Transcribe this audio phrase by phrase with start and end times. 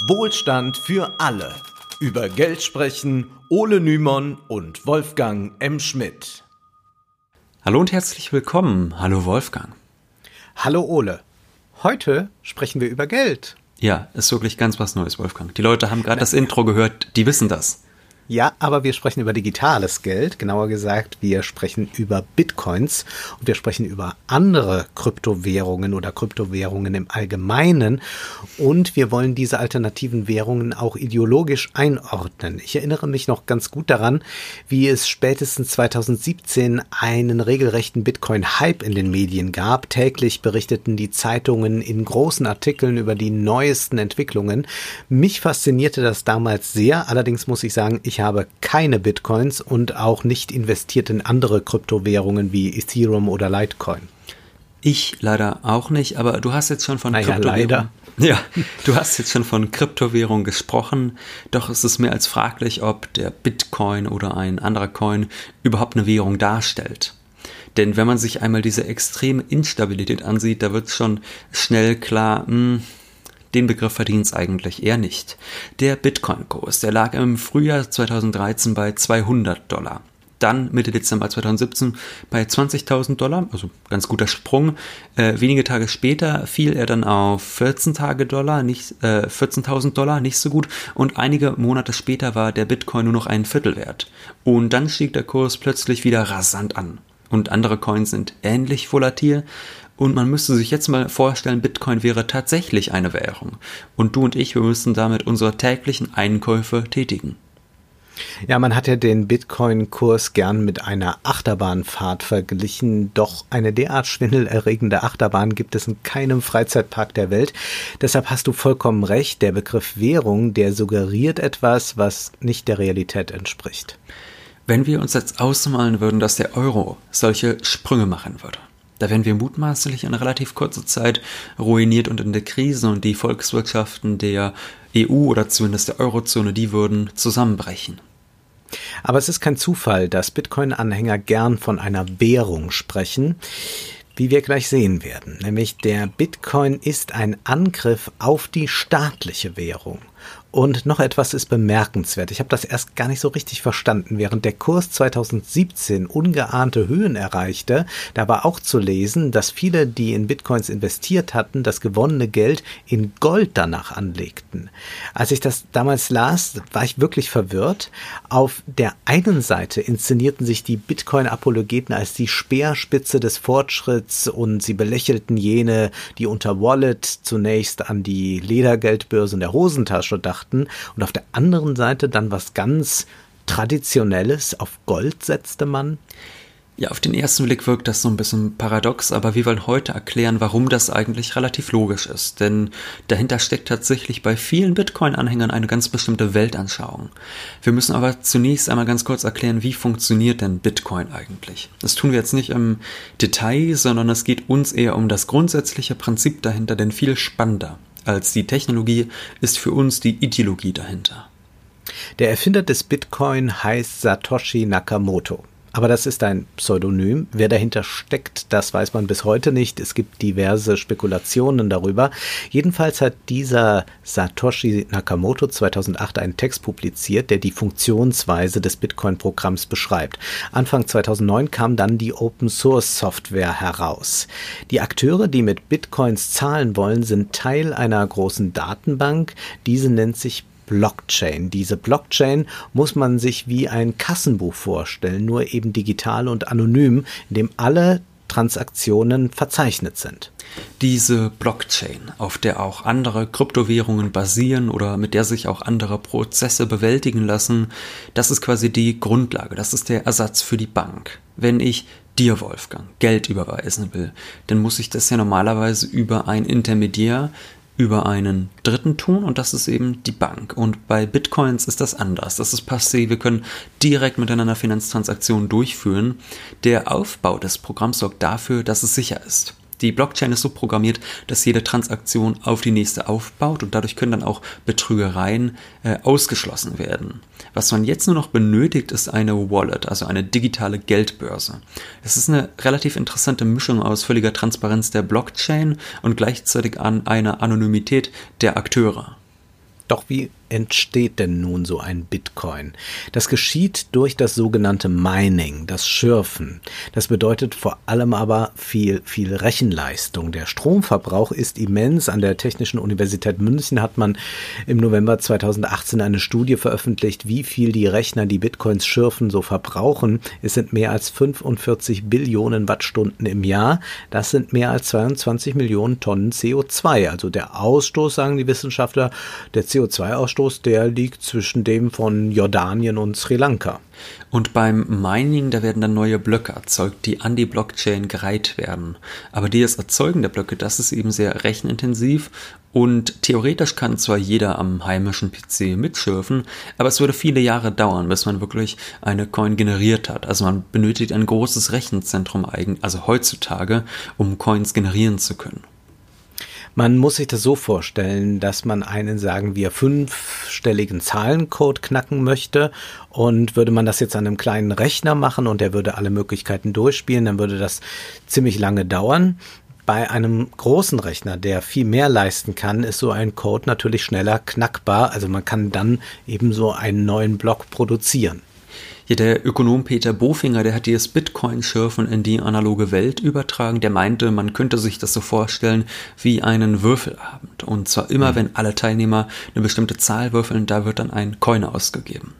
[0.00, 1.54] Wohlstand für alle.
[2.00, 5.80] Über Geld sprechen Ole Nymon und Wolfgang M.
[5.80, 6.44] Schmidt.
[7.64, 9.00] Hallo und herzlich willkommen.
[9.00, 9.74] Hallo Wolfgang.
[10.54, 11.20] Hallo Ole.
[11.82, 13.56] Heute sprechen wir über Geld.
[13.78, 15.54] Ja, ist wirklich ganz was Neues, Wolfgang.
[15.54, 17.82] Die Leute haben gerade das Intro gehört, die wissen das.
[18.28, 20.40] Ja, aber wir sprechen über digitales Geld.
[20.40, 23.04] Genauer gesagt, wir sprechen über Bitcoins
[23.38, 28.00] und wir sprechen über andere Kryptowährungen oder Kryptowährungen im Allgemeinen.
[28.58, 32.60] Und wir wollen diese alternativen Währungen auch ideologisch einordnen.
[32.64, 34.24] Ich erinnere mich noch ganz gut daran,
[34.68, 39.88] wie es spätestens 2017 einen regelrechten Bitcoin-Hype in den Medien gab.
[39.88, 44.66] Täglich berichteten die Zeitungen in großen Artikeln über die neuesten Entwicklungen.
[45.08, 47.08] Mich faszinierte das damals sehr.
[47.08, 51.60] Allerdings muss ich sagen, ich ich habe keine Bitcoins und auch nicht investiert in andere
[51.60, 54.08] Kryptowährungen wie Ethereum oder Litecoin.
[54.80, 57.88] Ich leider auch nicht, aber du hast jetzt schon von naja, Kryptowährung.
[58.16, 58.40] Ja,
[58.86, 61.18] du hast jetzt schon von Kryptowährung gesprochen,
[61.50, 65.26] doch es ist mehr als fraglich, ob der Bitcoin oder ein anderer Coin
[65.62, 67.12] überhaupt eine Währung darstellt.
[67.76, 71.20] Denn wenn man sich einmal diese extreme Instabilität ansieht, da wird schon
[71.52, 72.82] schnell klar, mh, hm,
[73.54, 75.36] den Begriff verdient es eigentlich eher nicht.
[75.80, 80.02] Der Bitcoin-Kurs, der lag im Frühjahr 2013 bei 200 Dollar.
[80.38, 81.96] Dann Mitte Dezember 2017
[82.28, 84.76] bei 20.000 Dollar, also ganz guter Sprung.
[85.16, 90.36] Äh, wenige Tage später fiel er dann auf 14 Tage Dollar, äh, 14.000 Dollar, nicht
[90.36, 90.68] so gut.
[90.94, 94.10] Und einige Monate später war der Bitcoin nur noch ein Viertel wert.
[94.44, 96.98] Und dann stieg der Kurs plötzlich wieder rasant an.
[97.30, 99.44] Und andere Coins sind ähnlich volatil.
[99.96, 103.52] Und man müsste sich jetzt mal vorstellen, Bitcoin wäre tatsächlich eine Währung.
[103.96, 107.36] Und du und ich, wir müssten damit unsere täglichen Einkäufe tätigen.
[108.46, 115.02] Ja, man hat ja den Bitcoin-Kurs gern mit einer Achterbahnfahrt verglichen, doch eine derart schwindelerregende
[115.02, 117.52] Achterbahn gibt es in keinem Freizeitpark der Welt.
[118.00, 123.30] Deshalb hast du vollkommen recht, der Begriff Währung, der suggeriert etwas, was nicht der Realität
[123.30, 123.98] entspricht.
[124.66, 128.58] Wenn wir uns jetzt ausmalen würden, dass der Euro solche Sprünge machen würde,
[128.98, 131.20] da werden wir mutmaßlich in relativ kurzer Zeit
[131.58, 134.54] ruiniert und in der Krise und die Volkswirtschaften der
[134.96, 138.00] EU oder zumindest der Eurozone, die würden zusammenbrechen.
[139.02, 143.36] Aber es ist kein Zufall, dass Bitcoin-Anhänger gern von einer Währung sprechen,
[144.16, 145.38] wie wir gleich sehen werden.
[145.42, 149.98] Nämlich der Bitcoin ist ein Angriff auf die staatliche Währung.
[150.56, 152.30] Und noch etwas ist bemerkenswert.
[152.30, 154.16] Ich habe das erst gar nicht so richtig verstanden.
[154.16, 157.84] Während der Kurs 2017 ungeahnte Höhen erreichte,
[158.14, 162.64] da war auch zu lesen, dass viele, die in Bitcoins investiert hatten, das gewonnene Geld
[162.86, 164.70] in Gold danach anlegten.
[165.12, 167.90] Als ich das damals las, war ich wirklich verwirrt.
[168.30, 174.72] Auf der einen Seite inszenierten sich die Bitcoin-Apologeten als die Speerspitze des Fortschritts und sie
[174.72, 181.02] belächelten jene, die unter Wallet zunächst an die Ledergeldbörse in der Hosentasche dachten betrachten und
[181.02, 183.06] auf der anderen Seite dann was ganz
[183.46, 185.98] Traditionelles, auf Gold setzte man?
[186.78, 189.92] Ja, auf den ersten Blick wirkt das so ein bisschen paradox, aber wir wollen heute
[189.92, 192.40] erklären, warum das eigentlich relativ logisch ist.
[192.40, 192.70] Denn
[193.08, 197.10] dahinter steckt tatsächlich bei vielen Bitcoin-Anhängern eine ganz bestimmte Weltanschauung.
[197.62, 201.70] Wir müssen aber zunächst einmal ganz kurz erklären, wie funktioniert denn Bitcoin eigentlich?
[201.78, 202.80] Das tun wir jetzt nicht im
[203.22, 208.32] Detail, sondern es geht uns eher um das grundsätzliche Prinzip dahinter, denn viel spannender als
[208.32, 209.08] die Technologie
[209.40, 211.28] ist für uns die Ideologie dahinter.
[212.18, 215.44] Der Erfinder des Bitcoin heißt Satoshi Nakamoto.
[215.76, 217.26] Aber das ist ein Pseudonym.
[217.32, 219.78] Wer dahinter steckt, das weiß man bis heute nicht.
[219.78, 222.10] Es gibt diverse Spekulationen darüber.
[222.48, 230.18] Jedenfalls hat dieser Satoshi Nakamoto 2008 einen Text publiziert, der die Funktionsweise des Bitcoin-Programms beschreibt.
[230.50, 234.28] Anfang 2009 kam dann die Open-Source-Software heraus.
[234.70, 239.34] Die Akteure, die mit Bitcoins zahlen wollen, sind Teil einer großen Datenbank.
[239.66, 241.50] Diese nennt sich Blockchain.
[241.50, 247.34] Diese Blockchain muss man sich wie ein Kassenbuch vorstellen, nur eben digital und anonym, in
[247.34, 250.32] dem alle Transaktionen verzeichnet sind.
[250.80, 256.66] Diese Blockchain, auf der auch andere Kryptowährungen basieren oder mit der sich auch andere Prozesse
[256.66, 257.68] bewältigen lassen,
[258.14, 261.18] das ist quasi die Grundlage, das ist der Ersatz für die Bank.
[261.36, 261.86] Wenn ich
[262.18, 264.12] dir, Wolfgang, Geld überweisen will,
[264.46, 267.30] dann muss ich das ja normalerweise über ein Intermediär
[267.76, 270.56] über einen Dritten tun und das ist eben die Bank.
[270.56, 272.36] Und bei Bitcoins ist das anders.
[272.36, 273.08] Das ist passé.
[273.08, 273.44] Wir können
[273.82, 276.18] direkt miteinander Finanztransaktionen durchführen.
[276.64, 279.54] Der Aufbau des Programms sorgt dafür, dass es sicher ist.
[279.80, 284.12] Die Blockchain ist so programmiert, dass jede Transaktion auf die nächste aufbaut und dadurch können
[284.12, 287.20] dann auch Betrügereien äh, ausgeschlossen werden.
[287.52, 291.60] Was man jetzt nur noch benötigt, ist eine Wallet, also eine digitale Geldbörse.
[292.02, 297.42] Es ist eine relativ interessante Mischung aus völliger Transparenz der Blockchain und gleichzeitig an einer
[297.42, 299.16] Anonymität der Akteure.
[299.88, 302.72] Doch wie entsteht denn nun so ein Bitcoin?
[303.12, 306.60] Das geschieht durch das sogenannte Mining, das Schürfen.
[306.92, 310.32] Das bedeutet vor allem aber viel, viel Rechenleistung.
[310.32, 312.08] Der Stromverbrauch ist immens.
[312.08, 314.16] An der Technischen Universität München hat man
[314.66, 320.20] im November 2018 eine Studie veröffentlicht, wie viel die Rechner, die Bitcoins schürfen, so verbrauchen.
[320.42, 323.80] Es sind mehr als 45 Billionen Wattstunden im Jahr.
[324.10, 327.08] Das sind mehr als 22 Millionen Tonnen CO2.
[327.08, 329.10] Also der Ausstoß, sagen die Wissenschaftler,
[329.54, 333.80] der CO2-Ausstoß, der liegt zwischen dem von Jordanien und Sri Lanka.
[334.30, 338.96] Und beim Mining, da werden dann neue Blöcke erzeugt, die an die Blockchain gereiht werden.
[339.32, 342.30] Aber dieses Erzeugen der Blöcke, das ist eben sehr rechenintensiv
[342.76, 346.42] und theoretisch kann zwar jeder am heimischen PC mitschürfen,
[346.76, 350.26] aber es würde viele Jahre dauern, bis man wirklich eine Coin generiert hat.
[350.26, 352.46] Also man benötigt ein großes Rechenzentrum,
[352.82, 353.84] also heutzutage,
[354.18, 355.64] um Coins generieren zu können.
[356.78, 362.70] Man muss sich das so vorstellen, dass man einen, sagen wir, fünfstelligen Zahlencode knacken möchte
[363.08, 366.74] und würde man das jetzt an einem kleinen Rechner machen und der würde alle Möglichkeiten
[366.74, 367.80] durchspielen, dann würde das
[368.26, 369.38] ziemlich lange dauern.
[369.86, 374.38] Bei einem großen Rechner, der viel mehr leisten kann, ist so ein Code natürlich schneller
[374.38, 375.12] knackbar.
[375.12, 378.42] Also man kann dann eben so einen neuen Block produzieren.
[379.08, 383.80] Ja, der Ökonom Peter Bofinger, der hat dieses Bitcoin-Schürfen in die analoge Welt übertragen.
[383.80, 385.84] Der meinte, man könnte sich das so vorstellen
[386.20, 387.62] wie einen Würfelabend.
[387.62, 388.36] Und zwar immer, mhm.
[388.36, 392.34] wenn alle Teilnehmer eine bestimmte Zahl würfeln, da wird dann ein Coin ausgegeben.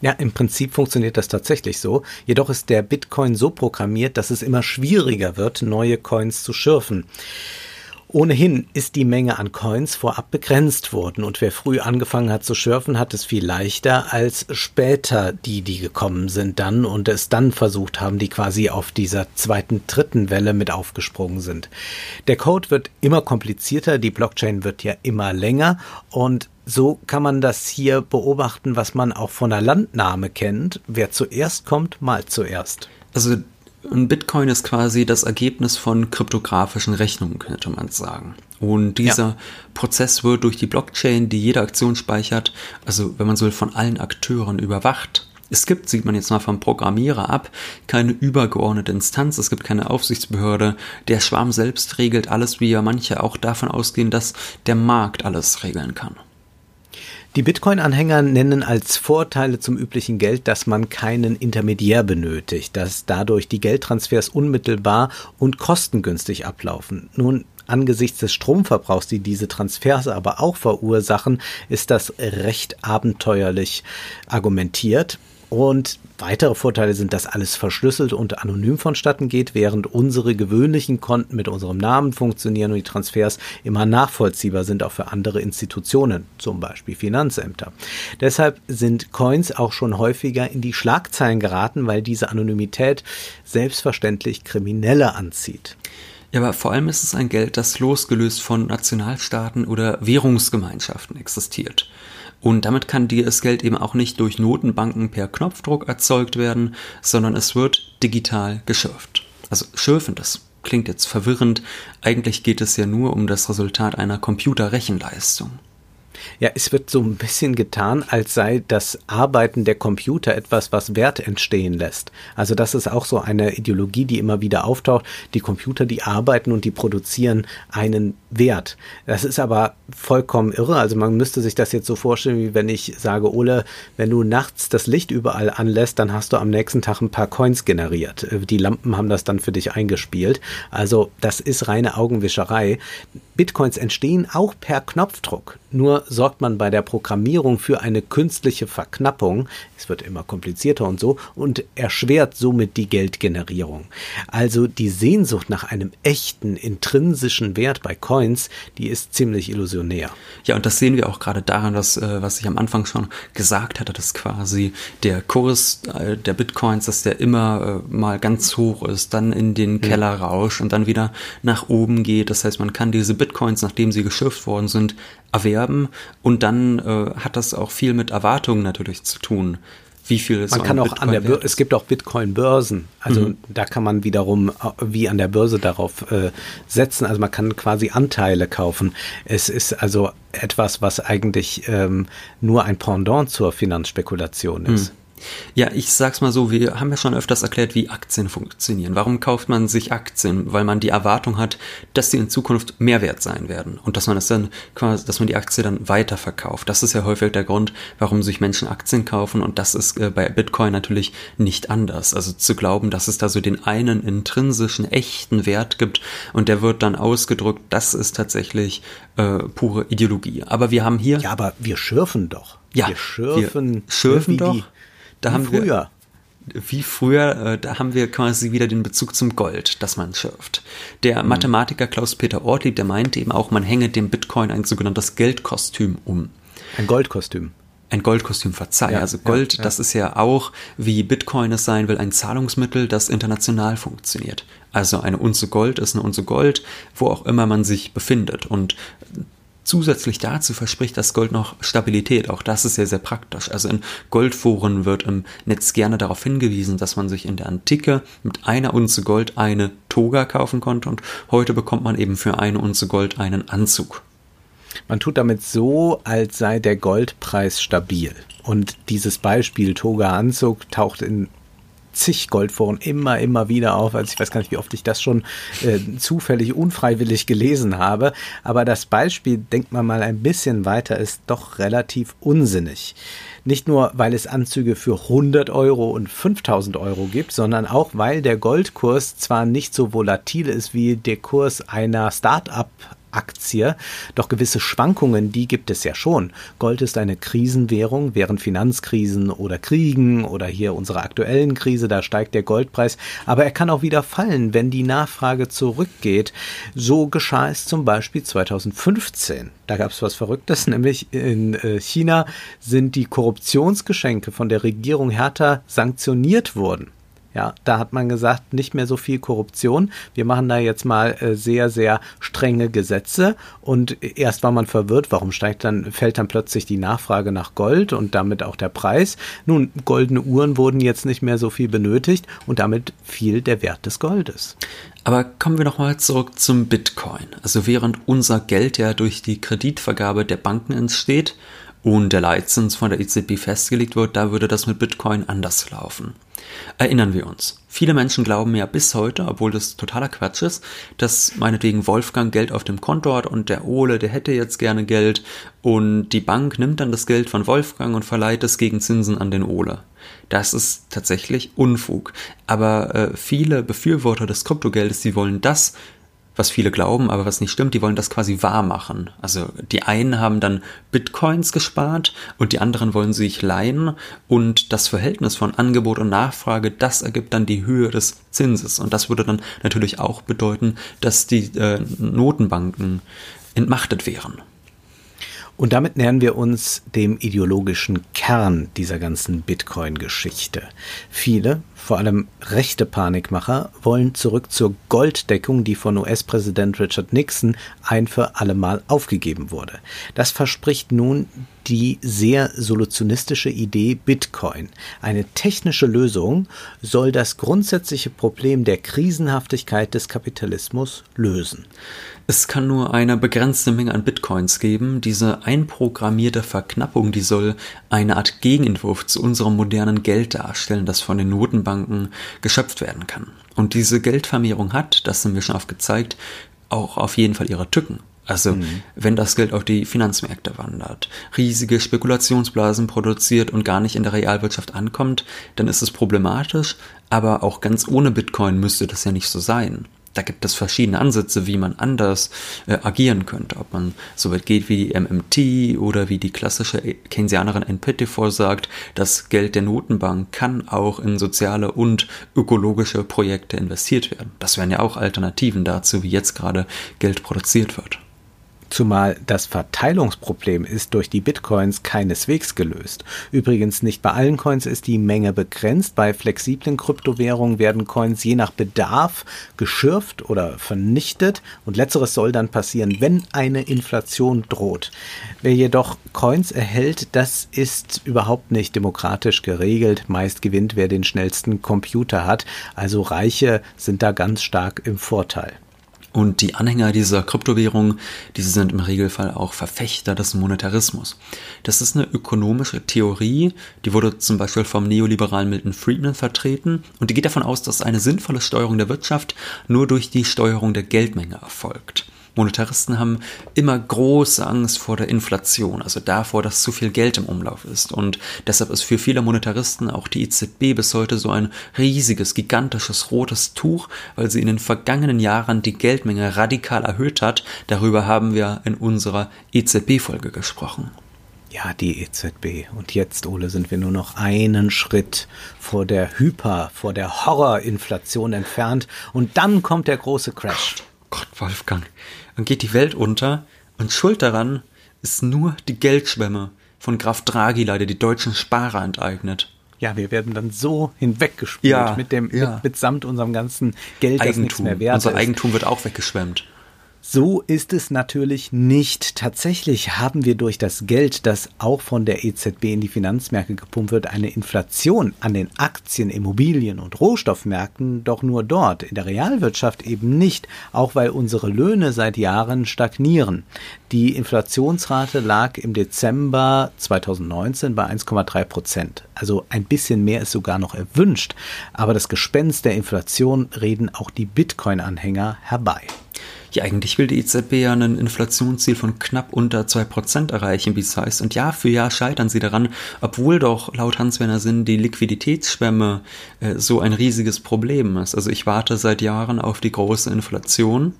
[0.00, 2.04] Ja, im Prinzip funktioniert das tatsächlich so.
[2.26, 7.06] Jedoch ist der Bitcoin so programmiert, dass es immer schwieriger wird, neue Coins zu schürfen.
[8.10, 12.54] Ohnehin ist die Menge an Coins vorab begrenzt worden und wer früh angefangen hat zu
[12.54, 17.52] schürfen, hat es viel leichter als später die, die gekommen sind dann und es dann
[17.52, 21.68] versucht haben, die quasi auf dieser zweiten, dritten Welle mit aufgesprungen sind.
[22.28, 25.78] Der Code wird immer komplizierter, die Blockchain wird ja immer länger
[26.08, 30.80] und so kann man das hier beobachten, was man auch von der Landnahme kennt.
[30.86, 32.88] Wer zuerst kommt, mal zuerst.
[33.12, 33.36] Also
[33.90, 38.34] ein Bitcoin ist quasi das Ergebnis von kryptografischen Rechnungen, könnte man sagen.
[38.60, 39.36] Und dieser ja.
[39.74, 42.52] Prozess wird durch die Blockchain, die jede Aktion speichert,
[42.84, 45.28] also wenn man so will, von allen Akteuren überwacht.
[45.50, 47.50] Es gibt, sieht man jetzt mal vom Programmierer ab,
[47.86, 50.76] keine übergeordnete Instanz, es gibt keine Aufsichtsbehörde.
[51.08, 54.34] Der Schwarm selbst regelt alles, wie ja manche auch davon ausgehen, dass
[54.66, 56.16] der Markt alles regeln kann.
[57.36, 63.48] Die Bitcoin-Anhänger nennen als Vorteile zum üblichen Geld, dass man keinen Intermediär benötigt, dass dadurch
[63.48, 67.10] die Geldtransfers unmittelbar und kostengünstig ablaufen.
[67.14, 73.84] Nun, angesichts des Stromverbrauchs, die diese Transfers aber auch verursachen, ist das recht abenteuerlich
[74.26, 75.18] argumentiert.
[75.50, 81.36] Und weitere Vorteile sind, dass alles verschlüsselt und anonym vonstatten geht, während unsere gewöhnlichen Konten
[81.36, 86.60] mit unserem Namen funktionieren und die Transfers immer nachvollziehbar sind, auch für andere Institutionen, zum
[86.60, 87.72] Beispiel Finanzämter.
[88.20, 93.02] Deshalb sind Coins auch schon häufiger in die Schlagzeilen geraten, weil diese Anonymität
[93.44, 95.76] selbstverständlich Kriminelle anzieht.
[96.30, 101.88] Ja, aber vor allem ist es ein Geld, das losgelöst von Nationalstaaten oder Währungsgemeinschaften existiert.
[102.40, 107.34] Und damit kann dieses Geld eben auch nicht durch Notenbanken per Knopfdruck erzeugt werden, sondern
[107.34, 109.24] es wird digital geschürft.
[109.50, 111.62] Also schürfen, das klingt jetzt verwirrend.
[112.02, 115.50] Eigentlich geht es ja nur um das Resultat einer Computerrechenleistung.
[116.40, 120.96] Ja, es wird so ein bisschen getan, als sei das Arbeiten der Computer etwas, was
[120.96, 122.12] Wert entstehen lässt.
[122.36, 125.04] Also das ist auch so eine Ideologie, die immer wieder auftaucht.
[125.34, 128.76] Die Computer, die arbeiten und die produzieren einen Wert.
[129.06, 130.76] Das ist aber vollkommen irre.
[130.76, 133.64] Also man müsste sich das jetzt so vorstellen, wie wenn ich sage, Ole,
[133.96, 137.26] wenn du nachts das Licht überall anlässt, dann hast du am nächsten Tag ein paar
[137.26, 138.26] Coins generiert.
[138.30, 140.40] Die Lampen haben das dann für dich eingespielt.
[140.70, 142.78] Also das ist reine Augenwischerei.
[143.34, 145.58] Bitcoins entstehen auch per Knopfdruck.
[145.70, 149.48] Nur sorgt man bei der Programmierung für eine künstliche Verknappung.
[149.76, 153.86] Es wird immer komplizierter und so und erschwert somit die Geldgenerierung.
[154.26, 158.48] Also die Sehnsucht nach einem echten intrinsischen Wert bei Coins,
[158.78, 160.10] die ist ziemlich illusionär.
[160.44, 163.08] Ja, und das sehen wir auch gerade daran, dass, äh, was ich am Anfang schon
[163.34, 164.72] gesagt hatte, dass quasi
[165.02, 169.54] der Kurs äh, der Bitcoins, dass der immer äh, mal ganz hoch ist, dann in
[169.54, 171.12] den Keller rauscht und dann wieder
[171.42, 172.30] nach oben geht.
[172.30, 174.94] Das heißt, man kann diese Bitcoins, nachdem sie geschürft worden sind,
[175.32, 175.88] erwerben
[176.22, 179.58] und dann äh, hat das auch viel mit Erwartungen natürlich zu tun.
[180.06, 182.88] Wie viel man so kann auch Bitcoin an der Börse, es gibt auch Bitcoin-Börsen.
[183.00, 183.36] Also mhm.
[183.48, 186.30] da kann man wiederum äh, wie an der Börse darauf äh,
[186.66, 187.04] setzen.
[187.04, 188.94] Also man kann quasi Anteile kaufen.
[189.26, 192.06] Es ist also etwas, was eigentlich ähm,
[192.40, 194.92] nur ein Pendant zur Finanzspekulation ist.
[194.92, 194.98] Mhm.
[195.54, 198.94] Ja, ich sag's mal so, wir haben ja schon öfters erklärt, wie Aktien funktionieren.
[198.94, 200.52] Warum kauft man sich Aktien?
[200.52, 201.58] Weil man die Erwartung hat,
[201.94, 205.20] dass sie in Zukunft mehr wert sein werden und dass man es dann quasi, dass
[205.20, 206.68] man die Aktie dann weiterverkauft.
[206.68, 210.10] Das ist ja häufig der Grund, warum sich Menschen Aktien kaufen und das ist äh,
[210.10, 212.14] bei Bitcoin natürlich nicht anders.
[212.14, 216.00] Also zu glauben, dass es da so den einen intrinsischen, echten Wert gibt
[216.32, 218.82] und der wird dann ausgedrückt, das ist tatsächlich
[219.16, 220.44] äh, pure Ideologie.
[220.46, 221.18] Aber wir haben hier.
[221.18, 222.58] Ja, aber wir schürfen doch.
[222.74, 224.64] Ja, wir schürfen, wir schürfen doch.
[225.20, 225.64] Da wie haben früher.
[225.64, 225.90] wir
[226.54, 230.62] wie früher, äh, da haben wir quasi wieder den Bezug zum Gold, das man schürft.
[231.02, 231.28] Der Mhm.
[231.28, 236.30] Mathematiker Klaus-Peter Ortlieb, der meinte eben auch, man hänge dem Bitcoin ein sogenanntes Geldkostüm um.
[236.76, 237.52] Ein Goldkostüm.
[237.90, 238.92] Ein Goldkostüm, verzeih.
[238.92, 239.62] Ja, also ja, Gold, ja.
[239.62, 244.44] das ist ja auch, wie Bitcoin es sein will, ein Zahlungsmittel, das international funktioniert.
[244.72, 246.62] Also eine Unze Gold ist eine Unze Gold,
[246.94, 248.44] wo auch immer man sich befindet.
[248.44, 248.76] Und
[249.68, 252.30] zusätzlich dazu verspricht das Gold noch Stabilität.
[252.30, 253.50] Auch das ist sehr, sehr praktisch.
[253.50, 258.02] Also in Goldforen wird im Netz gerne darauf hingewiesen, dass man sich in der Antike
[258.22, 262.58] mit einer Unze Gold eine Toga kaufen konnte und heute bekommt man eben für eine
[262.58, 264.02] Unze Gold einen Anzug.
[264.88, 268.14] Man tut damit so, als sei der Goldpreis stabil.
[268.42, 271.28] Und dieses Beispiel Toga-Anzug taucht in
[271.98, 273.94] zig Goldforen immer, immer wieder auf.
[273.94, 275.24] Also ich weiß gar nicht, wie oft ich das schon
[275.62, 278.12] äh, zufällig, unfreiwillig gelesen habe.
[278.42, 282.94] Aber das Beispiel, denkt man mal ein bisschen weiter, ist doch relativ unsinnig.
[283.44, 288.22] Nicht nur, weil es Anzüge für 100 Euro und 5000 Euro gibt, sondern auch, weil
[288.22, 292.70] der Goldkurs zwar nicht so volatil ist wie der Kurs einer Start-up
[293.10, 293.76] Aktie.
[294.14, 296.32] Doch gewisse Schwankungen, die gibt es ja schon.
[296.58, 302.34] Gold ist eine Krisenwährung, während Finanzkrisen oder Kriegen oder hier unsere aktuellen Krise, da steigt
[302.34, 302.96] der Goldpreis.
[303.26, 306.32] Aber er kann auch wieder fallen, wenn die Nachfrage zurückgeht.
[306.74, 309.50] So geschah es zum Beispiel 2015.
[309.66, 312.26] Da gab es was Verrücktes, nämlich in äh, China
[312.60, 316.90] sind die Korruptionsgeschenke von der Regierung härter sanktioniert worden.
[317.34, 319.92] Ja, da hat man gesagt, nicht mehr so viel Korruption.
[320.14, 323.36] Wir machen da jetzt mal äh, sehr, sehr strenge Gesetze.
[323.60, 327.92] Und erst war man verwirrt, warum steigt dann, fällt dann plötzlich die Nachfrage nach Gold
[327.92, 329.18] und damit auch der Preis.
[329.44, 333.84] Nun, goldene Uhren wurden jetzt nicht mehr so viel benötigt und damit fiel der Wert
[333.84, 334.56] des Goldes.
[335.04, 337.26] Aber kommen wir nochmal zurück zum Bitcoin.
[337.42, 341.34] Also während unser Geld ja durch die Kreditvergabe der Banken entsteht
[341.94, 346.14] und der Leitzins von der EZB festgelegt wird, da würde das mit Bitcoin anders laufen.
[346.76, 347.62] Erinnern wir uns.
[347.68, 350.64] Viele Menschen glauben ja bis heute, obwohl das totaler Quatsch ist,
[350.96, 354.84] dass meinetwegen Wolfgang Geld auf dem Konto hat und der Ole, der hätte jetzt gerne
[354.84, 355.22] Geld
[355.62, 359.30] und die Bank nimmt dann das Geld von Wolfgang und verleiht es gegen Zinsen an
[359.30, 359.80] den Ole.
[360.28, 362.12] Das ist tatsächlich Unfug.
[362.46, 365.74] Aber äh, viele Befürworter des Kryptogeldes, die wollen das
[366.38, 369.10] was viele glauben, aber was nicht stimmt, die wollen das quasi wahr machen.
[369.20, 373.94] Also die einen haben dann Bitcoins gespart und die anderen wollen sich leihen
[374.28, 378.92] und das Verhältnis von Angebot und Nachfrage, das ergibt dann die Höhe des Zinses und
[378.92, 383.02] das würde dann natürlich auch bedeuten, dass die äh, Notenbanken
[383.54, 384.40] entmachtet wären.
[385.58, 390.62] Und damit nähern wir uns dem ideologischen Kern dieser ganzen Bitcoin-Geschichte.
[391.10, 398.06] Viele, vor allem rechte Panikmacher, wollen zurück zur Golddeckung, die von US-Präsident Richard Nixon ein
[398.06, 399.80] für allemal aufgegeben wurde.
[400.14, 401.26] Das verspricht nun
[401.66, 404.68] die sehr solutionistische Idee Bitcoin.
[405.02, 406.46] Eine technische Lösung
[406.82, 411.66] soll das grundsätzliche Problem der Krisenhaftigkeit des Kapitalismus lösen.
[412.30, 415.00] Es kann nur eine begrenzte Menge an Bitcoins geben.
[415.00, 417.56] Diese einprogrammierte Verknappung, die soll
[417.88, 422.10] eine Art Gegenentwurf zu unserem modernen Geld darstellen, das von den Notenbanken
[422.42, 423.28] geschöpft werden kann.
[423.56, 426.18] Und diese Geldvermehrung hat, das haben wir schon oft gezeigt,
[426.68, 428.00] auch auf jeden Fall ihre Tücken.
[428.26, 428.82] Also mhm.
[428.94, 431.08] wenn das Geld auf die Finanzmärkte wandert,
[431.38, 435.24] riesige Spekulationsblasen produziert und gar nicht in der Realwirtschaft ankommt,
[435.56, 436.76] dann ist es problematisch,
[437.08, 439.86] aber auch ganz ohne Bitcoin müsste das ja nicht so sein.
[440.18, 442.30] Da gibt es verschiedene Ansätze, wie man anders
[442.66, 443.54] äh, agieren könnte.
[443.58, 448.32] Ob man so weit geht wie die MMT oder wie die klassische Keynesianerin Ann Pettifor
[448.32, 454.32] sagt, das Geld der Notenbank kann auch in soziale und ökologische Projekte investiert werden.
[454.40, 456.66] Das wären ja auch Alternativen dazu, wie jetzt gerade
[456.98, 458.00] Geld produziert wird.
[458.70, 463.04] Zumal das Verteilungsproblem ist durch die Bitcoins keineswegs gelöst.
[463.32, 465.94] Übrigens nicht bei allen Coins ist die Menge begrenzt.
[465.94, 469.24] Bei flexiblen Kryptowährungen werden Coins je nach Bedarf
[469.56, 474.90] geschürft oder vernichtet und letzteres soll dann passieren, wenn eine Inflation droht.
[475.42, 480.04] Wer jedoch Coins erhält, das ist überhaupt nicht demokratisch geregelt.
[480.08, 482.44] Meist gewinnt wer den schnellsten Computer hat.
[482.74, 485.54] Also Reiche sind da ganz stark im Vorteil.
[486.12, 487.98] Und die Anhänger dieser Kryptowährung,
[488.36, 491.18] diese sind im Regelfall auch Verfechter des Monetarismus.
[491.64, 493.52] Das ist eine ökonomische Theorie,
[493.84, 497.82] die wurde zum Beispiel vom neoliberalen Milton Friedman vertreten und die geht davon aus, dass
[497.82, 499.34] eine sinnvolle Steuerung der Wirtschaft
[499.68, 502.06] nur durch die Steuerung der Geldmenge erfolgt.
[502.38, 503.18] Monetaristen haben
[503.54, 507.92] immer große Angst vor der Inflation, also davor, dass zu viel Geld im Umlauf ist.
[507.92, 513.10] Und deshalb ist für viele Monetaristen auch die EZB bis heute so ein riesiges, gigantisches
[513.10, 517.44] rotes Tuch, weil sie in den vergangenen Jahren die Geldmenge radikal erhöht hat.
[517.66, 520.90] Darüber haben wir in unserer EZB-Folge gesprochen.
[521.50, 522.70] Ja, die EZB.
[522.76, 525.26] Und jetzt, Ole, sind wir nur noch einen Schritt
[525.58, 528.86] vor der Hyper, vor der Horrorinflation entfernt.
[529.12, 530.76] Und dann kommt der große Crash.
[531.10, 531.86] Gott, Wolfgang
[532.38, 533.42] dann geht die Welt unter
[533.78, 534.62] und schuld daran
[535.02, 539.52] ist nur die Geldschwemme von Graf Draghi leider die deutschen Sparer enteignet.
[539.80, 542.54] Ja, wir werden dann so hinweggespült ja, mit dem ja.
[542.54, 544.28] mit, mitsamt unserem ganzen Geld, Eigentum.
[544.28, 545.16] das nichts mehr wert Unser.
[545.16, 546.44] Eigentum wird auch weggeschwemmt.
[547.00, 549.14] So ist es natürlich nicht.
[549.14, 553.92] Tatsächlich haben wir durch das Geld, das auch von der EZB in die Finanzmärkte gepumpt
[553.92, 559.82] wird, eine Inflation an den Aktien, Immobilien und Rohstoffmärkten, doch nur dort, in der Realwirtschaft
[559.82, 563.44] eben nicht, auch weil unsere Löhne seit Jahren stagnieren.
[563.92, 569.04] Die Inflationsrate lag im Dezember 2019 bei 1,3 Prozent.
[569.14, 571.34] Also ein bisschen mehr ist sogar noch erwünscht.
[571.72, 575.82] Aber das Gespenst der Inflation reden auch die Bitcoin-Anhänger herbei.
[576.52, 580.96] Ja, eigentlich will die EZB ja ein Inflationsziel von knapp unter 2% erreichen, wie es
[580.96, 581.20] heißt.
[581.20, 586.00] Und Jahr für Jahr scheitern sie daran, obwohl doch laut Hans-Werner Sinn die Liquiditätsschwemme
[586.40, 588.14] äh, so ein riesiges Problem ist.
[588.14, 590.94] Also ich warte seit Jahren auf die große Inflation.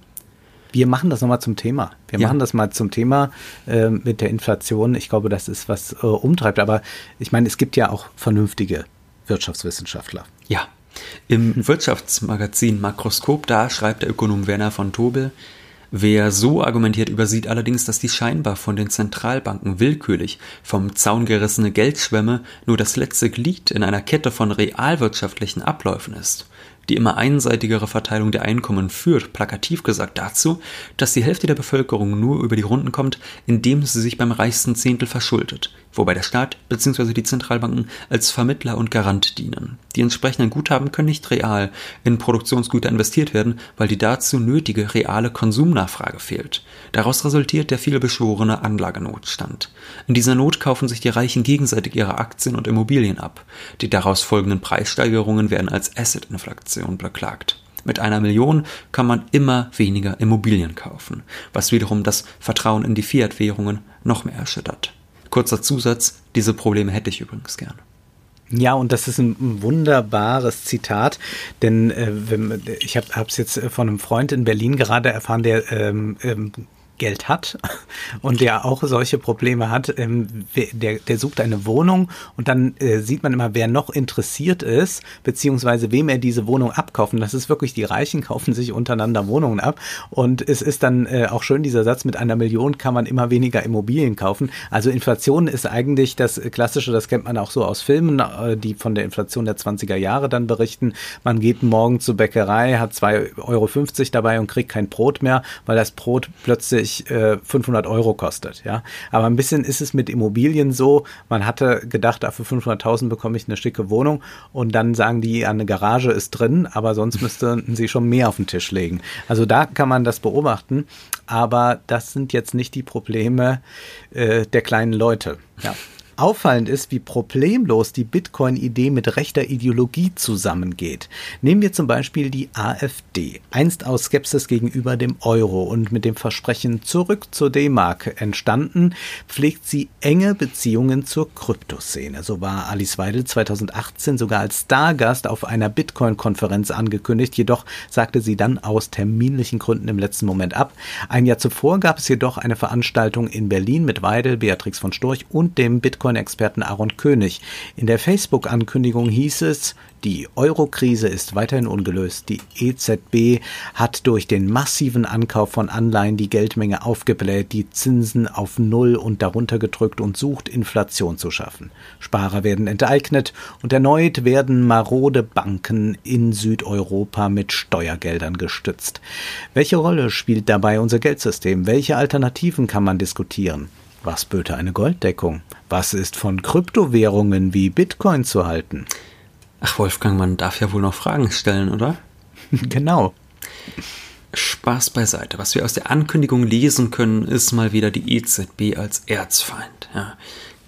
[0.71, 1.93] Wir machen das nochmal zum Thema.
[2.09, 2.26] Wir Ja.
[2.28, 3.31] machen das mal zum Thema
[3.67, 4.95] äh, mit der Inflation.
[4.95, 6.59] Ich glaube, das ist was äh, umtreibt.
[6.59, 6.83] Aber
[7.19, 8.85] ich meine, es gibt ja auch vernünftige
[9.26, 10.25] Wirtschaftswissenschaftler.
[10.47, 10.69] Ja.
[11.28, 15.30] Im Wirtschaftsmagazin Makroskop, da schreibt der Ökonom Werner von Tobel,
[15.90, 21.71] wer so argumentiert, übersieht allerdings, dass die scheinbar von den Zentralbanken willkürlich vom Zaun gerissene
[21.71, 26.47] Geldschwemme nur das letzte Glied in einer Kette von realwirtschaftlichen Abläufen ist.
[26.88, 30.61] Die immer einseitigere Verteilung der Einkommen führt, plakativ gesagt, dazu,
[30.97, 34.75] dass die Hälfte der Bevölkerung nur über die Runden kommt, indem sie sich beim reichsten
[34.75, 37.12] Zehntel verschuldet, wobei der Staat bzw.
[37.12, 39.79] die Zentralbanken als Vermittler und Garant dienen.
[39.96, 41.70] Die entsprechenden Guthaben können nicht real
[42.05, 46.62] in Produktionsgüter investiert werden, weil die dazu nötige reale Konsumnachfrage fehlt.
[46.92, 49.70] Daraus resultiert der vielbeschworene Anlagenotstand.
[50.07, 53.44] In dieser Not kaufen sich die Reichen gegenseitig ihre Aktien und Immobilien ab.
[53.81, 57.61] Die daraus folgenden Preissteigerungen werden als Asset-Inflation beklagt.
[57.85, 61.22] Mit einer Million kann man immer weniger Immobilien kaufen,
[61.53, 64.92] was wiederum das Vertrauen in die Fiat-Währungen noch mehr erschüttert.
[65.31, 67.75] Kurzer Zusatz, diese Probleme hätte ich übrigens gern.
[68.51, 71.19] Ja, und das ist ein, wunderbares Zitat,
[71.61, 72.11] denn äh,
[72.81, 76.53] ich habe es jetzt von einem Freund in Berlin gerade erfahren, der ähm, ähm,
[76.98, 77.58] Geld hat
[78.22, 83.00] und der auch solche Probleme hat, ähm, der, der sucht eine Wohnung und dann äh,
[83.00, 87.20] sieht man immer, wer noch interessiert ist, beziehungsweise wem er diese Wohnung abkaufen.
[87.20, 89.80] Das ist wirklich, die Reichen kaufen sich untereinander Wohnungen ab
[90.11, 93.30] und es ist dann äh, auch schön dieser Satz, mit einer Million kann man immer
[93.30, 94.50] weniger Immobilien kaufen.
[94.70, 98.74] Also Inflation ist eigentlich das Klassische, das kennt man auch so aus Filmen, äh, die
[98.74, 100.94] von der Inflation der 20er Jahre dann berichten.
[101.24, 103.68] Man geht morgen zur Bäckerei, hat 2,50 Euro
[104.12, 108.62] dabei und kriegt kein Brot mehr, weil das Brot plötzlich äh, 500 Euro kostet.
[108.64, 113.09] Ja, Aber ein bisschen ist es mit Immobilien so, man hatte gedacht, ah, für 500.000
[113.09, 114.22] bekomme ich eine schicke Wohnung
[114.53, 118.37] und dann sagen die, eine Garage ist drin, aber sonst müssten sie schon mehr auf
[118.37, 119.01] den Tisch legen.
[119.29, 120.87] Also da kann man das beobachten,
[121.27, 123.61] aber das sind jetzt nicht die Probleme
[124.12, 125.38] äh, der kleinen Leute.
[125.62, 125.74] Ja.
[126.18, 131.09] Auffallend ist, wie problemlos die Bitcoin-Idee mit rechter Ideologie zusammengeht.
[131.42, 136.16] Nehmen wir zum Beispiel die AfD, einst aus Skepsis gegenüber dem Euro und mit dem
[136.16, 138.96] Versprechen zurück zur D-Mark entstanden,
[139.28, 142.24] pflegt sie enge Beziehungen zur Kryptoszene.
[142.24, 148.35] So war Alice Weidel 2018 sogar als Stargast auf einer Bitcoin-Konferenz angekündigt, jedoch sagte sie
[148.35, 150.72] dann aus terminlichen Gründen im letzten Moment ab.
[151.09, 155.24] Ein Jahr zuvor gab es jedoch eine Veranstaltung in Berlin mit Weidel, Beatrix von Storch
[155.31, 157.42] und dem Bitcoin-Experten Aaron König.
[157.77, 162.31] In der Facebook-Ankündigung hieß es, die Euro-Krise ist weiterhin ungelöst.
[162.31, 163.42] Die EZB
[163.75, 169.21] hat durch den massiven Ankauf von Anleihen die Geldmenge aufgebläht, die Zinsen auf Null und
[169.21, 171.73] darunter gedrückt und sucht, Inflation zu schaffen.
[171.99, 179.03] Sparer werden enteignet und erneut werden marode Banken in Südeuropa mit Steuergeldern gestützt.
[179.53, 181.66] Welche Rolle spielt dabei unser Geldsystem?
[181.66, 183.68] Welche Alternativen kann man diskutieren?
[184.02, 185.42] Was böte eine Golddeckung?
[185.68, 188.87] Was ist von Kryptowährungen wie Bitcoin zu halten?
[189.61, 191.96] Ach, Wolfgang, man darf ja wohl noch Fragen stellen, oder?
[192.52, 193.12] genau.
[194.34, 195.38] Spaß beiseite.
[195.38, 199.88] Was wir aus der Ankündigung lesen können, ist mal wieder die EZB als Erzfeind.
[199.94, 200.14] Ja.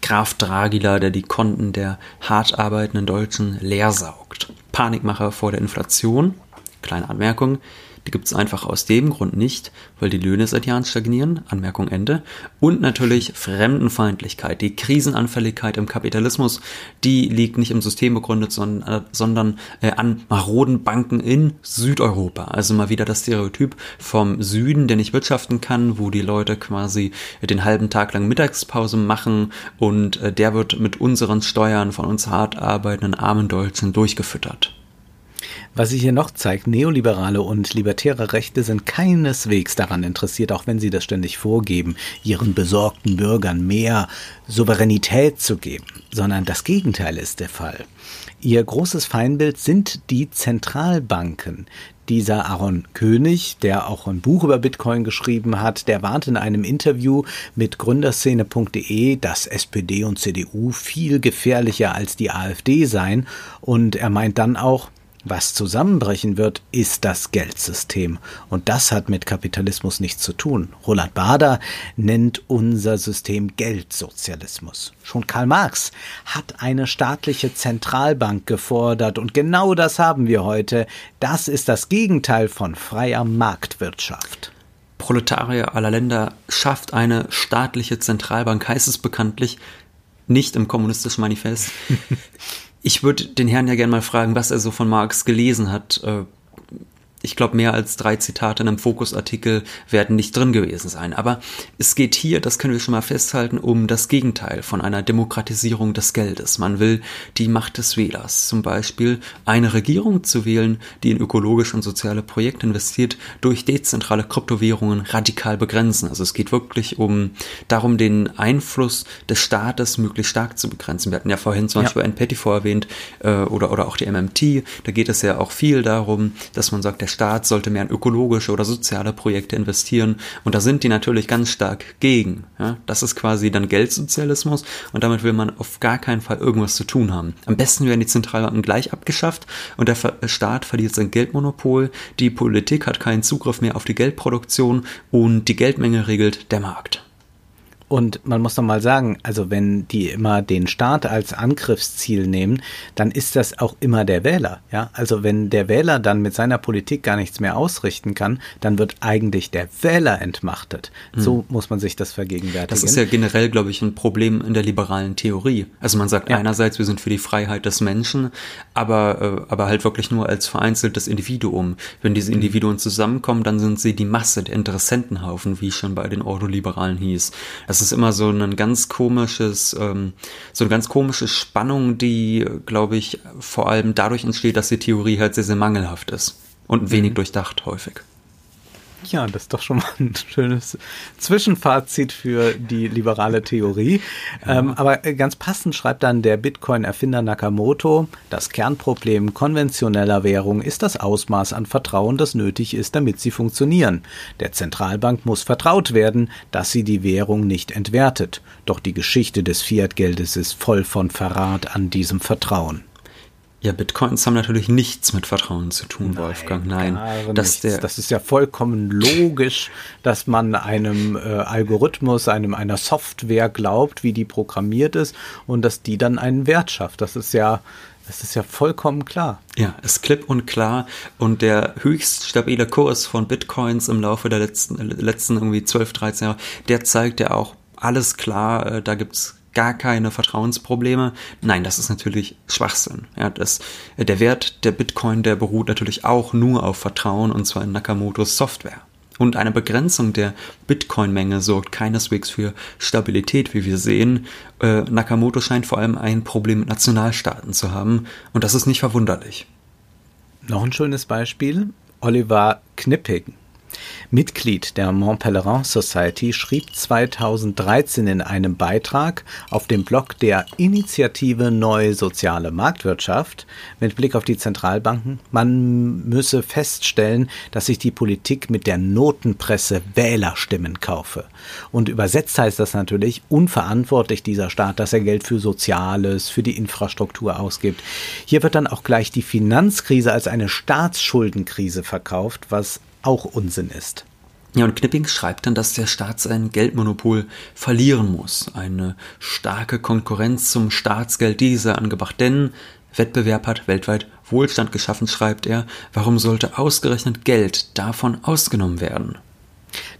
[0.03, 4.53] Graf Dragila, der die Konten der hart arbeitenden Deutschen leersaugt.
[4.73, 6.35] Panikmacher vor der Inflation.
[6.83, 7.59] Kleine Anmerkung.
[8.07, 11.89] Die gibt es einfach aus dem Grund nicht, weil die Löhne seit Jahren stagnieren, Anmerkung
[11.89, 12.23] Ende.
[12.59, 16.61] Und natürlich Fremdenfeindlichkeit, die Krisenanfälligkeit im Kapitalismus,
[17.05, 22.45] die liegt nicht im System begründet, sondern, äh, sondern äh, an maroden Banken in Südeuropa.
[22.45, 27.13] Also mal wieder das Stereotyp vom Süden, der nicht wirtschaften kann, wo die Leute quasi
[27.43, 32.27] den halben Tag lang Mittagspause machen und äh, der wird mit unseren Steuern von uns
[32.27, 34.75] hart arbeitenden armen Deutschen durchgefüttert.
[35.75, 40.81] Was sich hier noch zeigt, neoliberale und libertäre Rechte sind keineswegs daran interessiert, auch wenn
[40.81, 44.09] sie das ständig vorgeben, ihren besorgten Bürgern mehr
[44.47, 47.85] Souveränität zu geben, sondern das Gegenteil ist der Fall.
[48.41, 51.67] Ihr großes Feindbild sind die Zentralbanken.
[52.09, 56.65] Dieser Aaron König, der auch ein Buch über Bitcoin geschrieben hat, der warnt in einem
[56.65, 57.23] Interview
[57.55, 63.29] mit gründerszene.de, dass SPD und CDU viel gefährlicher als die AfD seien.
[63.61, 64.91] Und er meint dann auch,
[65.25, 68.19] was zusammenbrechen wird, ist das Geldsystem.
[68.49, 70.73] Und das hat mit Kapitalismus nichts zu tun.
[70.87, 71.61] Roland Bader
[71.97, 74.93] nennt unser System Geldsozialismus.
[75.03, 75.93] Schon Karl Marx
[76.25, 79.19] hat eine staatliche Zentralbank gefordert.
[79.19, 80.87] Und genau das haben wir heute.
[81.21, 84.53] Das ist das Gegenteil von freier Marktwirtschaft.
[84.97, 89.59] Proletarier aller Länder schafft eine staatliche Zentralbank, heißt es bekanntlich,
[90.27, 91.71] nicht im kommunistischen Manifest.
[92.83, 96.01] Ich würde den Herrn ja gerne mal fragen, was er so von Marx gelesen hat.
[97.23, 101.13] Ich glaube, mehr als drei Zitate in einem Fokusartikel werden nicht drin gewesen sein.
[101.13, 101.41] Aber
[101.77, 105.93] es geht hier, das können wir schon mal festhalten, um das Gegenteil von einer Demokratisierung
[105.93, 106.59] des Geldes.
[106.59, 107.03] Man will
[107.37, 112.23] die Macht des Wählers, zum Beispiel eine Regierung zu wählen, die in ökologische und soziale
[112.23, 116.09] Projekte investiert, durch dezentrale Kryptowährungen radikal begrenzen.
[116.09, 117.33] Also es geht wirklich um
[117.69, 121.13] darum, den Einfluss des Staates möglichst stark zu begrenzen.
[121.13, 121.85] Wir hatten ja vorhin zum ja.
[121.85, 124.65] Beispiel ein Petty erwähnt äh, oder, oder auch die MMT.
[124.85, 127.91] Da geht es ja auch viel darum, dass man sagt, der Staat sollte mehr in
[127.91, 130.17] ökologische oder soziale Projekte investieren.
[130.45, 132.45] Und da sind die natürlich ganz stark gegen.
[132.59, 132.79] Ja?
[132.87, 136.85] Das ist quasi dann Geldsozialismus und damit will man auf gar keinen Fall irgendwas zu
[136.85, 137.35] tun haben.
[137.47, 139.47] Am besten werden die Zentralbanken gleich abgeschafft
[139.77, 139.97] und der
[140.27, 141.91] Staat verliert sein Geldmonopol.
[142.19, 147.05] Die Politik hat keinen Zugriff mehr auf die Geldproduktion und die Geldmenge regelt der Markt.
[147.91, 152.63] Und man muss noch mal sagen, also wenn die immer den Staat als Angriffsziel nehmen,
[152.95, 154.61] dann ist das auch immer der Wähler.
[154.71, 158.79] Ja, also wenn der Wähler dann mit seiner Politik gar nichts mehr ausrichten kann, dann
[158.79, 160.93] wird eigentlich der Wähler entmachtet.
[161.17, 161.21] Mhm.
[161.21, 162.69] So muss man sich das vergegenwärtigen.
[162.69, 165.67] Das ist ja generell, glaube ich, ein Problem in der liberalen Theorie.
[165.81, 166.37] Also man sagt ja.
[166.37, 168.31] einerseits, wir sind für die Freiheit des Menschen,
[168.73, 171.75] aber, äh, aber halt wirklich nur als vereinzeltes Individuum.
[172.03, 172.37] Wenn diese mhm.
[172.37, 177.33] Individuen zusammenkommen, dann sind sie die Masse, der Interessentenhaufen, wie schon bei den Ordoliberalen hieß.
[177.67, 180.13] Das das ist immer so ein ganz komisches, ähm,
[180.53, 185.19] so eine ganz komische Spannung, die, glaube ich, vor allem dadurch entsteht, dass die Theorie
[185.19, 187.15] halt sehr, sehr mangelhaft ist und wenig mhm.
[187.15, 187.95] durchdacht häufig.
[189.11, 190.79] Ja, das ist doch schon mal ein schönes
[191.19, 194.01] Zwischenfazit für die liberale Theorie.
[194.47, 194.59] Ja.
[194.59, 200.97] Ähm, aber ganz passend schreibt dann der Bitcoin-Erfinder Nakamoto, das Kernproblem konventioneller Währung ist das
[200.97, 204.03] Ausmaß an Vertrauen, das nötig ist, damit sie funktionieren.
[204.39, 208.43] Der Zentralbank muss vertraut werden, dass sie die Währung nicht entwertet.
[208.65, 212.85] Doch die Geschichte des Fiat-Geldes ist voll von Verrat an diesem Vertrauen.
[213.63, 216.67] Ja, Bitcoins haben natürlich nichts mit Vertrauen zu tun, Nein, Wolfgang.
[216.67, 216.99] Nein,
[217.35, 219.71] das, das ist ja vollkommen logisch,
[220.03, 225.15] dass man einem äh, Algorithmus, einem einer Software glaubt, wie die programmiert ist
[225.47, 227.03] und dass die dann einen Wert schafft.
[227.03, 227.61] Das ist ja
[228.07, 229.41] das ist ja vollkommen klar.
[229.57, 230.89] Ja, ist klipp und klar.
[231.19, 236.27] Und der höchst stabile Kurs von Bitcoins im Laufe der letzten, letzten irgendwie 12, 13
[236.27, 241.13] Jahre, der zeigt ja auch alles klar, äh, da gibt's gar keine Vertrauensprobleme.
[241.41, 243.07] Nein, das ist natürlich Schwachsinn.
[243.17, 243.61] Ja, das,
[243.97, 248.37] der Wert der Bitcoin, der beruht natürlich auch nur auf Vertrauen und zwar in Nakamotos
[248.37, 248.81] Software.
[249.19, 250.33] Und eine Begrenzung der
[250.67, 254.27] Bitcoin-Menge sorgt keineswegs für Stabilität, wie wir sehen.
[254.61, 258.81] Äh, Nakamoto scheint vor allem ein Problem mit Nationalstaaten zu haben und das ist nicht
[258.81, 259.47] verwunderlich.
[260.49, 261.69] Noch ein schönes Beispiel.
[262.01, 263.35] Oliver Knipping,
[264.13, 271.53] Mitglied der Mont Pelerin Society, schrieb 2013 in einem Beitrag auf dem Blog der Initiative
[271.53, 273.47] Neue Soziale Marktwirtschaft
[273.79, 279.81] mit Blick auf die Zentralbanken, man müsse feststellen, dass sich die Politik mit der Notenpresse
[279.95, 281.27] Wählerstimmen kaufe.
[281.71, 286.57] Und übersetzt heißt das natürlich, unverantwortlich dieser Staat, dass er Geld für Soziales, für die
[286.57, 287.81] Infrastruktur ausgibt.
[288.27, 294.05] Hier wird dann auch gleich die Finanzkrise als eine Staatsschuldenkrise verkauft, was auch Unsinn ist.
[294.55, 298.53] Ja, und Knipping schreibt dann, dass der Staat sein Geldmonopol verlieren muss.
[298.55, 302.51] Eine starke Konkurrenz zum Staatsgeld dieser angebracht, denn
[302.97, 305.67] Wettbewerb hat weltweit Wohlstand geschaffen, schreibt er.
[305.93, 309.19] Warum sollte ausgerechnet Geld davon ausgenommen werden?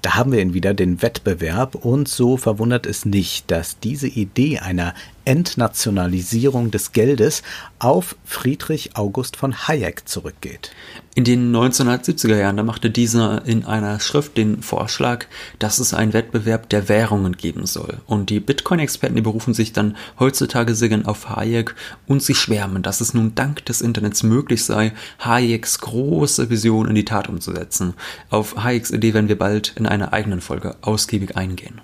[0.03, 4.59] Da haben wir ihn wieder, den Wettbewerb, und so verwundert es nicht, dass diese Idee
[4.59, 7.43] einer Entnationalisierung des Geldes
[7.79, 10.73] auf Friedrich August von Hayek zurückgeht.
[11.15, 15.27] In den 1970er Jahren, da machte dieser in einer Schrift den Vorschlag,
[15.59, 17.99] dass es einen Wettbewerb der Währungen geben soll.
[18.07, 21.75] Und die Bitcoin-Experten, die berufen sich dann heutzutage sehr gern auf Hayek
[22.07, 26.95] und sie schwärmen, dass es nun dank des Internets möglich sei, Hayeks große Vision in
[26.95, 27.95] die Tat umzusetzen.
[28.31, 31.81] Auf Hayeks Idee werden wir bald in einer eigenen Folge ausgiebig eingehen.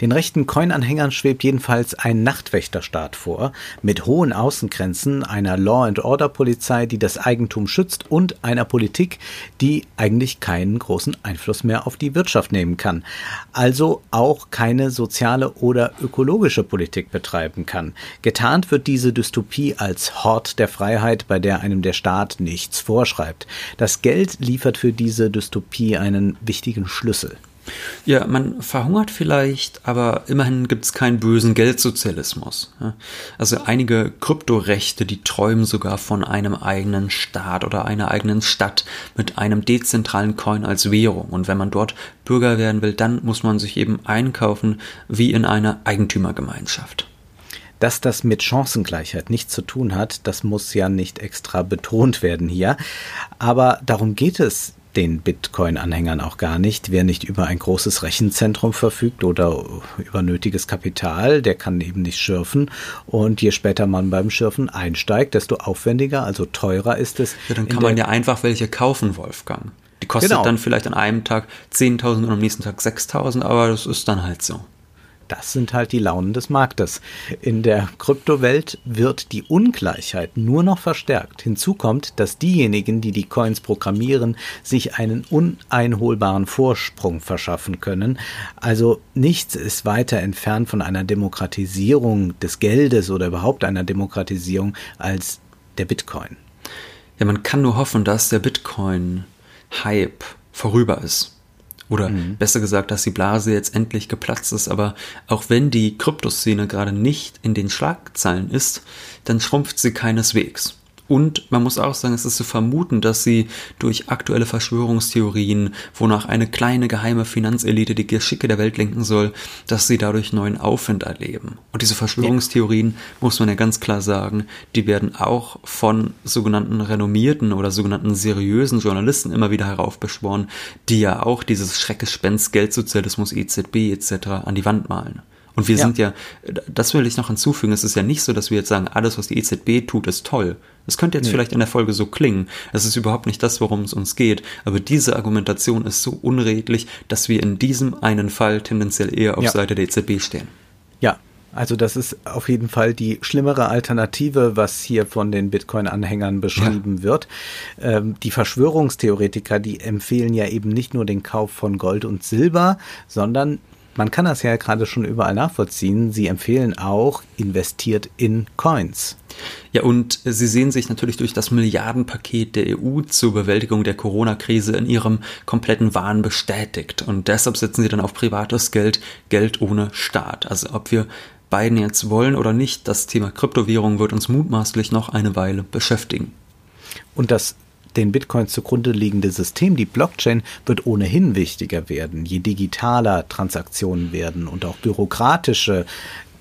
[0.00, 3.52] Den rechten Coin-Anhängern schwebt jedenfalls ein Nachtwächterstaat vor,
[3.82, 9.18] mit hohen Außengrenzen, einer Law-and-Order-Polizei, die das Eigentum schützt und einer Politik,
[9.60, 13.04] die eigentlich keinen großen Einfluss mehr auf die Wirtschaft nehmen kann.
[13.52, 17.94] Also auch keine soziale oder ökologische Politik betreiben kann.
[18.22, 23.46] Getarnt wird diese Dystopie als Hort der Freiheit, bei der einem der Staat nichts vorschreibt.
[23.76, 27.36] Das Geld liefert für diese Dystopie einen wichtigen Schlüssel.
[28.04, 32.74] Ja, man verhungert vielleicht, aber immerhin gibt es keinen bösen Geldsozialismus.
[33.38, 38.84] Also einige Kryptorechte, die träumen sogar von einem eigenen Staat oder einer eigenen Stadt
[39.16, 41.28] mit einem dezentralen Coin als Währung.
[41.30, 41.94] Und wenn man dort
[42.24, 47.08] Bürger werden will, dann muss man sich eben einkaufen wie in einer Eigentümergemeinschaft.
[47.78, 52.48] Dass das mit Chancengleichheit nichts zu tun hat, das muss ja nicht extra betont werden
[52.48, 52.76] hier.
[53.38, 56.90] Aber darum geht es den Bitcoin-Anhängern auch gar nicht.
[56.90, 59.64] Wer nicht über ein großes Rechenzentrum verfügt oder
[59.98, 62.70] über nötiges Kapital, der kann eben nicht schürfen.
[63.06, 67.34] Und je später man beim Schürfen einsteigt, desto aufwendiger, also teurer ist es.
[67.48, 69.72] Ja, dann kann man ja einfach welche kaufen, Wolfgang.
[70.02, 70.42] Die kostet genau.
[70.42, 74.22] dann vielleicht an einem Tag 10.000 und am nächsten Tag 6.000, aber das ist dann
[74.22, 74.60] halt so.
[75.32, 77.00] Das sind halt die Launen des Marktes.
[77.40, 81.40] In der Kryptowelt wird die Ungleichheit nur noch verstärkt.
[81.40, 88.18] Hinzu kommt, dass diejenigen, die die Coins programmieren, sich einen uneinholbaren Vorsprung verschaffen können.
[88.56, 95.40] Also nichts ist weiter entfernt von einer Demokratisierung des Geldes oder überhaupt einer Demokratisierung als
[95.78, 96.36] der Bitcoin.
[97.18, 101.31] Ja, man kann nur hoffen, dass der Bitcoin-Hype vorüber ist.
[101.92, 102.36] Oder mhm.
[102.38, 104.68] besser gesagt, dass die Blase jetzt endlich geplatzt ist.
[104.68, 104.94] Aber
[105.26, 108.82] auch wenn die Kryptoszene gerade nicht in den Schlagzeilen ist,
[109.24, 110.78] dann schrumpft sie keineswegs.
[111.08, 116.26] Und man muss auch sagen, es ist zu vermuten, dass sie durch aktuelle Verschwörungstheorien, wonach
[116.26, 119.32] eine kleine geheime Finanzelite die Geschicke der Welt lenken soll,
[119.66, 121.58] dass sie dadurch neuen Aufwind erleben.
[121.72, 122.94] Und diese Verschwörungstheorien, ja.
[123.20, 128.80] muss man ja ganz klar sagen, die werden auch von sogenannten renommierten oder sogenannten seriösen
[128.80, 130.48] Journalisten immer wieder heraufbeschworen,
[130.88, 134.28] die ja auch dieses Schreckgespenst Geldsozialismus EZB etc.
[134.44, 135.22] an die Wand malen.
[135.54, 135.84] Und wir ja.
[135.84, 136.14] sind ja,
[136.66, 139.18] das will ich noch hinzufügen, es ist ja nicht so, dass wir jetzt sagen, alles,
[139.18, 140.56] was die EZB tut, ist toll.
[140.86, 141.32] Das könnte jetzt nee.
[141.32, 142.48] vielleicht in der Folge so klingen.
[142.72, 144.42] Es ist überhaupt nicht das, worum es uns geht.
[144.64, 149.44] Aber diese Argumentation ist so unredlich, dass wir in diesem einen Fall tendenziell eher auf
[149.44, 149.50] ja.
[149.50, 150.48] Seite der EZB stehen.
[151.00, 151.18] Ja,
[151.54, 156.98] also das ist auf jeden Fall die schlimmere Alternative, was hier von den Bitcoin-Anhängern beschrieben
[156.98, 157.02] ja.
[157.02, 157.28] wird.
[157.80, 162.78] Ähm, die Verschwörungstheoretiker, die empfehlen ja eben nicht nur den Kauf von Gold und Silber,
[163.06, 163.58] sondern
[163.96, 166.12] man kann das ja gerade schon überall nachvollziehen.
[166.12, 169.16] Sie empfehlen auch, investiert in Coins.
[169.72, 174.76] Ja, und Sie sehen sich natürlich durch das Milliardenpaket der EU zur Bewältigung der Corona-Krise
[174.76, 177.02] in Ihrem kompletten Wahn bestätigt.
[177.02, 180.50] Und deshalb setzen Sie dann auf privates Geld, Geld ohne Staat.
[180.50, 181.06] Also ob wir
[181.50, 186.32] beiden jetzt wollen oder nicht, das Thema Kryptowährung wird uns mutmaßlich noch eine Weile beschäftigen.
[187.14, 187.56] Und das
[187.96, 194.48] den Bitcoins zugrunde liegende System, die Blockchain, wird ohnehin wichtiger werden, je digitaler Transaktionen werden
[194.48, 195.86] und auch bürokratische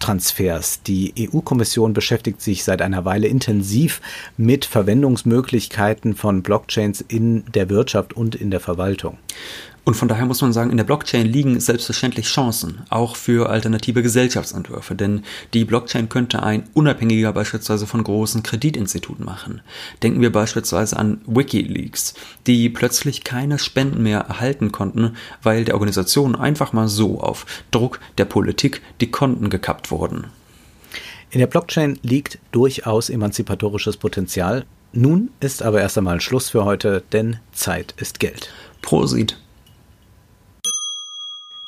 [0.02, 0.82] Transfers.
[0.84, 4.02] Die EU-Kommission beschäftigt sich seit einer Weile intensiv
[4.36, 9.18] mit Verwendungsmöglichkeiten von Blockchains in der Wirtschaft und in der Verwaltung.
[9.84, 14.04] Und von daher muss man sagen, in der Blockchain liegen selbstverständlich Chancen, auch für alternative
[14.04, 19.62] Gesellschaftsentwürfe, denn die Blockchain könnte ein unabhängiger beispielsweise von großen Kreditinstituten machen.
[20.04, 22.14] Denken wir beispielsweise an Wikileaks,
[22.46, 28.00] die plötzlich keine Spenden mehr erhalten konnten, weil der Organisation einfach mal so auf Druck
[28.20, 30.28] der Politik die Konten gekappt wurden.
[31.32, 34.66] In der Blockchain liegt durchaus emanzipatorisches Potenzial.
[34.94, 38.52] Nun ist aber erst einmal Schluss für heute, denn Zeit ist Geld.
[38.82, 39.38] Prosit.